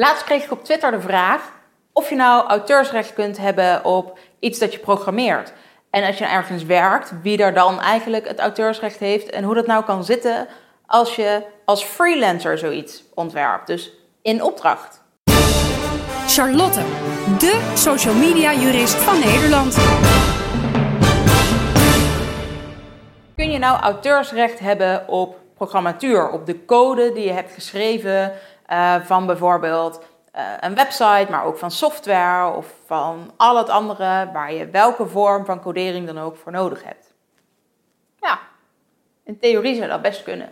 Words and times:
Laatst 0.00 0.24
kreeg 0.24 0.44
ik 0.44 0.50
op 0.50 0.64
Twitter 0.64 0.90
de 0.90 1.00
vraag 1.00 1.52
of 1.92 2.08
je 2.08 2.14
nou 2.14 2.46
auteursrecht 2.46 3.12
kunt 3.12 3.38
hebben 3.38 3.84
op 3.84 4.18
iets 4.38 4.58
dat 4.58 4.72
je 4.72 4.78
programmeert. 4.78 5.52
En 5.90 6.04
als 6.04 6.18
je 6.18 6.24
ergens 6.24 6.64
werkt, 6.64 7.12
wie 7.22 7.36
daar 7.36 7.54
dan 7.54 7.80
eigenlijk 7.80 8.28
het 8.28 8.38
auteursrecht 8.38 8.98
heeft 8.98 9.30
en 9.30 9.44
hoe 9.44 9.54
dat 9.54 9.66
nou 9.66 9.84
kan 9.84 10.04
zitten 10.04 10.48
als 10.86 11.16
je 11.16 11.42
als 11.64 11.84
freelancer 11.84 12.58
zoiets 12.58 13.04
ontwerpt. 13.14 13.66
Dus 13.66 13.92
in 14.22 14.42
opdracht. 14.42 15.02
Charlotte, 16.26 16.80
de 17.38 17.72
social 17.74 18.14
media 18.14 18.52
jurist 18.52 18.94
van 18.94 19.18
Nederland. 19.18 19.74
Kun 23.36 23.50
je 23.50 23.58
nou 23.58 23.80
auteursrecht 23.80 24.58
hebben 24.58 25.08
op 25.08 25.38
programmatuur, 25.54 26.30
op 26.30 26.46
de 26.46 26.64
code 26.64 27.12
die 27.12 27.24
je 27.24 27.32
hebt 27.32 27.52
geschreven 27.52 28.32
uh, 28.72 28.94
van 29.00 29.26
bijvoorbeeld 29.26 30.02
uh, 30.36 30.42
een 30.60 30.74
website, 30.74 31.26
maar 31.30 31.44
ook 31.44 31.58
van 31.58 31.70
software 31.70 32.56
of 32.56 32.66
van 32.86 33.32
al 33.36 33.56
het 33.56 33.68
andere 33.68 34.30
waar 34.32 34.52
je 34.52 34.70
welke 34.70 35.06
vorm 35.06 35.44
van 35.44 35.60
codering 35.60 36.06
dan 36.06 36.18
ook 36.18 36.36
voor 36.36 36.52
nodig 36.52 36.84
hebt? 36.84 37.12
Ja, 38.20 38.38
in 39.24 39.38
theorie 39.38 39.74
zou 39.74 39.88
dat 39.88 40.02
best 40.02 40.22
kunnen. 40.22 40.48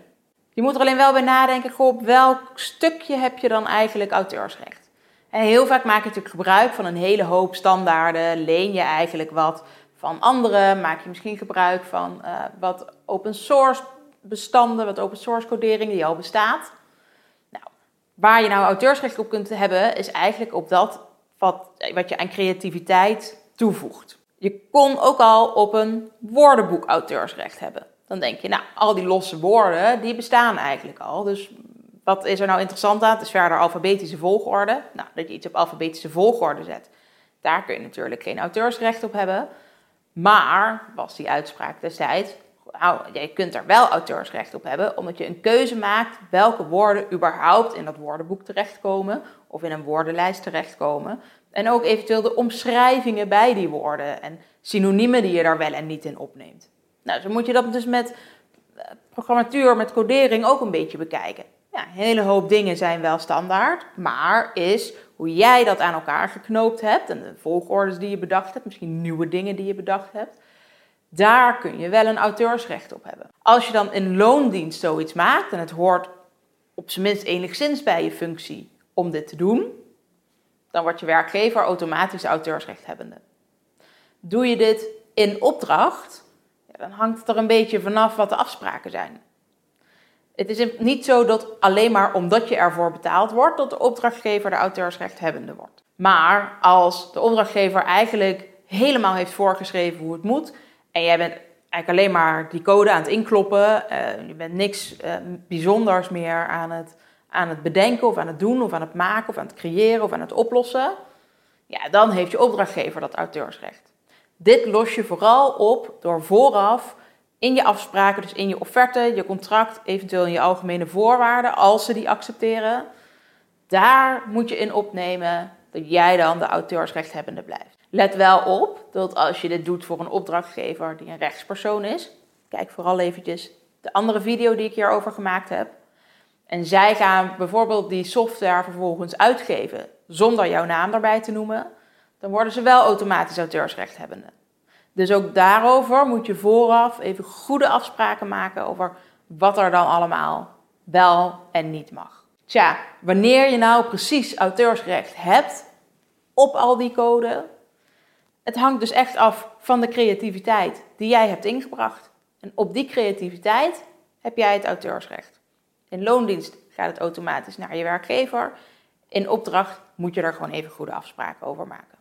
Je 0.55 0.62
moet 0.62 0.75
er 0.75 0.80
alleen 0.80 0.97
wel 0.97 1.12
bij 1.12 1.23
nadenken, 1.23 1.78
op 1.78 2.02
welk 2.02 2.41
stukje 2.55 3.16
heb 3.16 3.39
je 3.39 3.48
dan 3.48 3.66
eigenlijk 3.66 4.11
auteursrecht? 4.11 4.91
En 5.30 5.42
heel 5.42 5.66
vaak 5.66 5.84
maak 5.84 5.98
je 5.98 6.09
natuurlijk 6.09 6.34
gebruik 6.34 6.73
van 6.73 6.84
een 6.84 6.97
hele 6.97 7.25
hoop 7.25 7.55
standaarden, 7.55 8.45
leen 8.45 8.73
je 8.73 8.80
eigenlijk 8.80 9.30
wat 9.30 9.64
van 9.97 10.20
anderen, 10.20 10.80
maak 10.80 11.03
je 11.03 11.09
misschien 11.09 11.39
gebruik 11.39 11.84
van 11.84 12.23
uh, 12.25 12.45
wat 12.61 12.87
open 13.05 13.34
source 13.34 13.83
bestanden, 14.20 14.87
wat 14.87 15.00
open 15.00 15.16
source 15.16 15.47
codering 15.47 15.91
die 15.91 16.06
al 16.06 16.16
bestaat. 16.16 16.73
Waar 18.20 18.42
je 18.42 18.48
nou 18.48 18.64
auteursrecht 18.64 19.18
op 19.18 19.28
kunt 19.28 19.48
hebben, 19.48 19.96
is 19.96 20.10
eigenlijk 20.10 20.54
op 20.54 20.68
dat 20.68 21.00
wat, 21.38 21.70
wat 21.95 22.08
je 22.08 22.16
aan 22.16 22.28
creativiteit 22.28 23.44
toevoegt. 23.56 24.19
Je 24.38 24.69
kon 24.70 24.98
ook 24.98 25.19
al 25.19 25.47
op 25.47 25.75
een 25.75 26.10
woordenboek 26.19 26.84
auteursrecht 26.86 27.58
hebben. 27.58 27.86
Dan 28.06 28.20
denk 28.20 28.38
je, 28.38 28.48
nou, 28.48 28.62
al 28.75 28.94
die 28.94 29.06
losse 29.06 29.38
woorden, 29.38 30.00
die 30.00 30.14
bestaan 30.14 30.56
eigenlijk 30.56 30.98
al. 30.98 31.22
Dus 31.22 31.50
wat 32.05 32.25
is 32.25 32.41
er 32.41 32.47
nou 32.47 32.60
interessant 32.60 33.02
aan? 33.02 33.14
Het 33.14 33.22
is 33.22 33.30
verder 33.30 33.58
alfabetische 33.58 34.16
volgorde. 34.16 34.82
Nou, 34.92 35.08
dat 35.14 35.28
je 35.28 35.34
iets 35.34 35.47
op 35.47 35.55
alfabetische 35.55 36.10
volgorde 36.10 36.64
zet. 36.64 36.91
Daar 37.41 37.64
kun 37.64 37.75
je 37.75 37.80
natuurlijk 37.80 38.22
geen 38.22 38.38
auteursrecht 38.38 39.03
op 39.03 39.12
hebben. 39.12 39.48
Maar, 40.12 40.92
was 40.94 41.16
die 41.16 41.30
uitspraak 41.30 41.80
destijds, 41.80 42.34
je 43.12 43.30
kunt 43.34 43.55
er 43.55 43.66
wel 43.66 43.88
auteursrecht 43.88 44.55
op 44.55 44.62
hebben, 44.62 44.97
omdat 44.97 45.19
je 45.19 45.27
een 45.27 45.41
keuze 45.41 45.77
maakt 45.77 46.19
welke 46.30 46.66
woorden 46.66 47.12
überhaupt 47.12 47.75
in 47.75 47.84
dat 47.84 47.97
woordenboek 47.97 48.42
terechtkomen 48.42 49.22
of 49.47 49.62
in 49.62 49.72
een 49.72 49.83
woordenlijst 49.83 50.42
terechtkomen. 50.42 51.20
En 51.50 51.70
ook 51.70 51.84
eventueel 51.84 52.22
de 52.22 52.34
omschrijvingen 52.34 53.28
bij 53.28 53.55
die 53.55 53.69
woorden 53.69 54.22
en 54.22 54.38
synoniemen 54.60 55.22
die 55.22 55.33
je 55.33 55.42
daar 55.42 55.58
wel 55.58 55.72
en 55.72 55.86
niet 55.86 56.05
in 56.05 56.19
opneemt. 56.19 56.70
Nou, 57.02 57.20
zo 57.20 57.28
moet 57.28 57.47
je 57.47 57.52
dat 57.52 57.72
dus 57.72 57.86
met 57.86 58.16
eh, 58.75 58.84
programmatuur, 59.10 59.77
met 59.77 59.92
codering 59.92 60.44
ook 60.44 60.60
een 60.60 60.70
beetje 60.70 60.98
bekijken. 60.98 61.44
Ja, 61.72 61.82
een 61.82 61.92
hele 61.92 62.20
hoop 62.20 62.48
dingen 62.48 62.77
zijn 62.77 63.00
wel 63.00 63.19
standaard, 63.19 63.86
maar 63.97 64.50
is 64.55 64.92
hoe 65.16 65.34
jij 65.34 65.64
dat 65.64 65.78
aan 65.78 65.94
elkaar 65.94 66.28
geknoopt 66.28 66.80
hebt 66.80 67.10
en 67.10 67.20
de 67.20 67.34
volgordes 67.36 67.98
die 67.98 68.10
je 68.10 68.19
bedacht 68.19 68.53
hebt, 68.53 68.64
misschien 68.64 69.00
nieuwe 69.00 69.28
dingen 69.28 69.56
die 69.56 69.66
je 69.66 69.75
bedacht 69.75 70.12
hebt, 70.12 70.41
daar 71.09 71.59
kun 71.59 71.78
je 71.78 71.89
wel 71.89 72.06
een 72.06 72.19
auteursrecht 72.19 72.92
op 72.92 73.05
hebben. 73.05 73.31
Als 73.42 73.67
je 73.67 73.73
dan 73.73 73.92
in 73.92 74.17
loondienst 74.17 74.81
zoiets 74.81 75.12
maakt 75.12 75.53
en 75.53 75.59
het 75.59 75.70
hoort 75.70 76.09
op 76.75 76.91
zijn 76.91 77.05
minst 77.05 77.23
enigszins 77.23 77.83
bij 77.83 78.05
je 78.05 78.11
functie 78.11 78.70
om 78.95 79.11
dit 79.11 79.28
te 79.28 79.37
doen, 79.37 79.73
dan 80.70 80.83
wordt 80.83 81.00
je 81.00 81.06
werkgever 81.06 81.62
automatisch 81.62 82.25
auteursrechthebbende. 82.25 83.17
Doe 84.20 84.47
je 84.47 84.56
dit 84.56 84.87
in 85.15 85.42
opdracht, 85.42 86.25
dan 86.67 86.91
hangt 86.91 87.19
het 87.19 87.28
er 87.28 87.37
een 87.37 87.47
beetje 87.47 87.81
vanaf 87.81 88.16
wat 88.16 88.28
de 88.28 88.37
afspraken 88.37 88.91
zijn. 88.91 89.22
Het 90.34 90.49
is 90.50 90.69
niet 90.78 91.05
zo 91.05 91.25
dat 91.25 91.61
alleen 91.61 91.93
maar 91.93 92.15
omdat 92.15 92.49
je 92.49 92.56
ervoor 92.56 92.93
betaald 92.93 93.31
wordt, 93.31 93.56
dat 93.56 93.71
de 93.71 93.78
opdrachtgever 93.78 94.50
de 94.50 94.56
auteursrechthebbende 94.56 95.55
wordt. 95.55 95.82
Maar 95.94 96.59
als 96.61 97.12
de 97.12 97.21
opdrachtgever 97.21 97.82
eigenlijk 97.82 98.49
helemaal 98.66 99.15
heeft 99.15 99.32
voorgeschreven 99.32 99.99
hoe 99.99 100.12
het 100.12 100.22
moet 100.22 100.53
en 100.98 101.04
jij 101.04 101.19
bent 101.19 101.34
eigenlijk 101.69 101.88
alleen 101.88 102.22
maar 102.22 102.48
die 102.50 102.62
code 102.62 102.91
aan 102.91 103.03
het 103.03 103.10
inkloppen, 103.10 103.84
uh, 103.91 104.28
je 104.28 104.34
bent 104.34 104.54
niks 104.54 104.97
uh, 105.04 105.14
bijzonders 105.48 106.09
meer 106.09 106.47
aan 106.47 106.70
het, 106.70 106.97
aan 107.31 107.48
het 107.48 107.62
bedenken 107.62 108.06
of 108.06 108.16
aan 108.16 108.26
het 108.26 108.38
doen 108.38 108.62
of 108.62 108.72
aan 108.72 108.81
het 108.81 108.94
maken 108.94 109.28
of 109.28 109.38
aan 109.38 109.47
het 109.47 109.54
creëren 109.54 110.03
of 110.03 110.12
aan 110.12 110.20
het 110.20 110.32
oplossen, 110.32 110.94
ja, 111.66 111.88
dan 111.88 112.10
heeft 112.10 112.31
je 112.31 112.42
opdrachtgever 112.42 113.00
dat 113.00 113.14
auteursrecht. 113.14 113.92
Dit 114.37 114.66
los 114.66 114.94
je 114.94 115.04
vooral 115.04 115.50
op 115.50 115.97
door 116.00 116.22
vooraf 116.22 116.97
in 117.38 117.54
je 117.54 117.64
afspraken, 117.64 118.22
dus 118.22 118.32
in 118.32 118.48
je 118.48 118.60
offerte, 118.60 119.00
je 119.00 119.25
contract, 119.25 119.81
eventueel 119.84 120.26
in 120.26 120.32
je 120.32 120.41
algemene 120.41 120.87
voorwaarden, 120.87 121.54
als 121.54 121.84
ze 121.84 121.92
die 121.92 122.10
accepteren, 122.10 122.84
daar 123.66 124.22
moet 124.26 124.48
je 124.48 124.58
in 124.58 124.75
opnemen 124.75 125.53
dat 125.70 125.91
jij 125.91 126.16
dan 126.16 126.38
de 126.38 126.47
auteursrechthebbende 126.47 127.42
blijft. 127.42 127.78
Let 127.91 128.15
wel 128.15 128.38
op 128.38 128.84
dat 128.93 129.15
als 129.15 129.41
je 129.41 129.49
dit 129.49 129.65
doet 129.65 129.84
voor 129.84 130.00
een 130.00 130.09
opdrachtgever 130.09 130.97
die 130.97 131.09
een 131.09 131.19
rechtspersoon 131.19 131.84
is, 131.84 132.10
kijk 132.49 132.71
vooral 132.71 132.99
eventjes 132.99 133.50
de 133.81 133.93
andere 133.93 134.21
video 134.21 134.54
die 134.54 134.66
ik 134.66 134.75
hierover 134.75 135.12
gemaakt 135.12 135.49
heb. 135.49 135.71
En 136.47 136.65
zij 136.65 136.94
gaan 136.94 137.34
bijvoorbeeld 137.38 137.88
die 137.88 138.04
software 138.04 138.62
vervolgens 138.62 139.16
uitgeven 139.16 139.87
zonder 140.06 140.49
jouw 140.49 140.65
naam 140.65 140.91
daarbij 140.91 141.21
te 141.21 141.32
noemen, 141.32 141.66
dan 142.21 142.31
worden 142.31 142.53
ze 142.53 142.62
wel 142.62 142.82
automatisch 142.82 143.38
auteursrechthebbende. 143.38 144.26
Dus 144.93 145.12
ook 145.12 145.34
daarover 145.34 146.06
moet 146.06 146.26
je 146.26 146.34
vooraf 146.34 146.99
even 146.99 147.25
goede 147.25 147.69
afspraken 147.69 148.28
maken 148.28 148.66
over 148.66 148.97
wat 149.26 149.59
er 149.59 149.70
dan 149.70 149.87
allemaal 149.87 150.50
wel 150.84 151.34
en 151.53 151.70
niet 151.70 151.91
mag. 151.91 152.26
Tja, 152.44 152.76
wanneer 153.00 153.50
je 153.50 153.56
nou 153.56 153.84
precies 153.84 154.37
auteursrecht 154.37 155.16
hebt 155.16 155.65
op 156.34 156.55
al 156.55 156.76
die 156.76 156.93
code, 156.93 157.44
het 158.48 158.56
hangt 158.56 158.81
dus 158.81 158.91
echt 158.91 159.16
af 159.16 159.48
van 159.59 159.81
de 159.81 159.88
creativiteit 159.88 160.84
die 160.97 161.09
jij 161.09 161.28
hebt 161.28 161.44
ingebracht. 161.44 162.10
En 162.41 162.53
op 162.54 162.75
die 162.75 162.86
creativiteit 162.86 163.84
heb 164.20 164.36
jij 164.36 164.54
het 164.54 164.64
auteursrecht. 164.64 165.41
In 165.88 166.03
loondienst 166.03 166.56
gaat 166.69 166.91
het 166.91 166.98
automatisch 166.98 167.56
naar 167.56 167.76
je 167.76 167.82
werkgever. 167.82 168.53
In 169.08 169.28
opdracht 169.28 169.81
moet 169.94 170.14
je 170.14 170.22
er 170.22 170.32
gewoon 170.32 170.50
even 170.50 170.70
goede 170.70 170.92
afspraken 170.92 171.47
over 171.47 171.66
maken. 171.66 171.97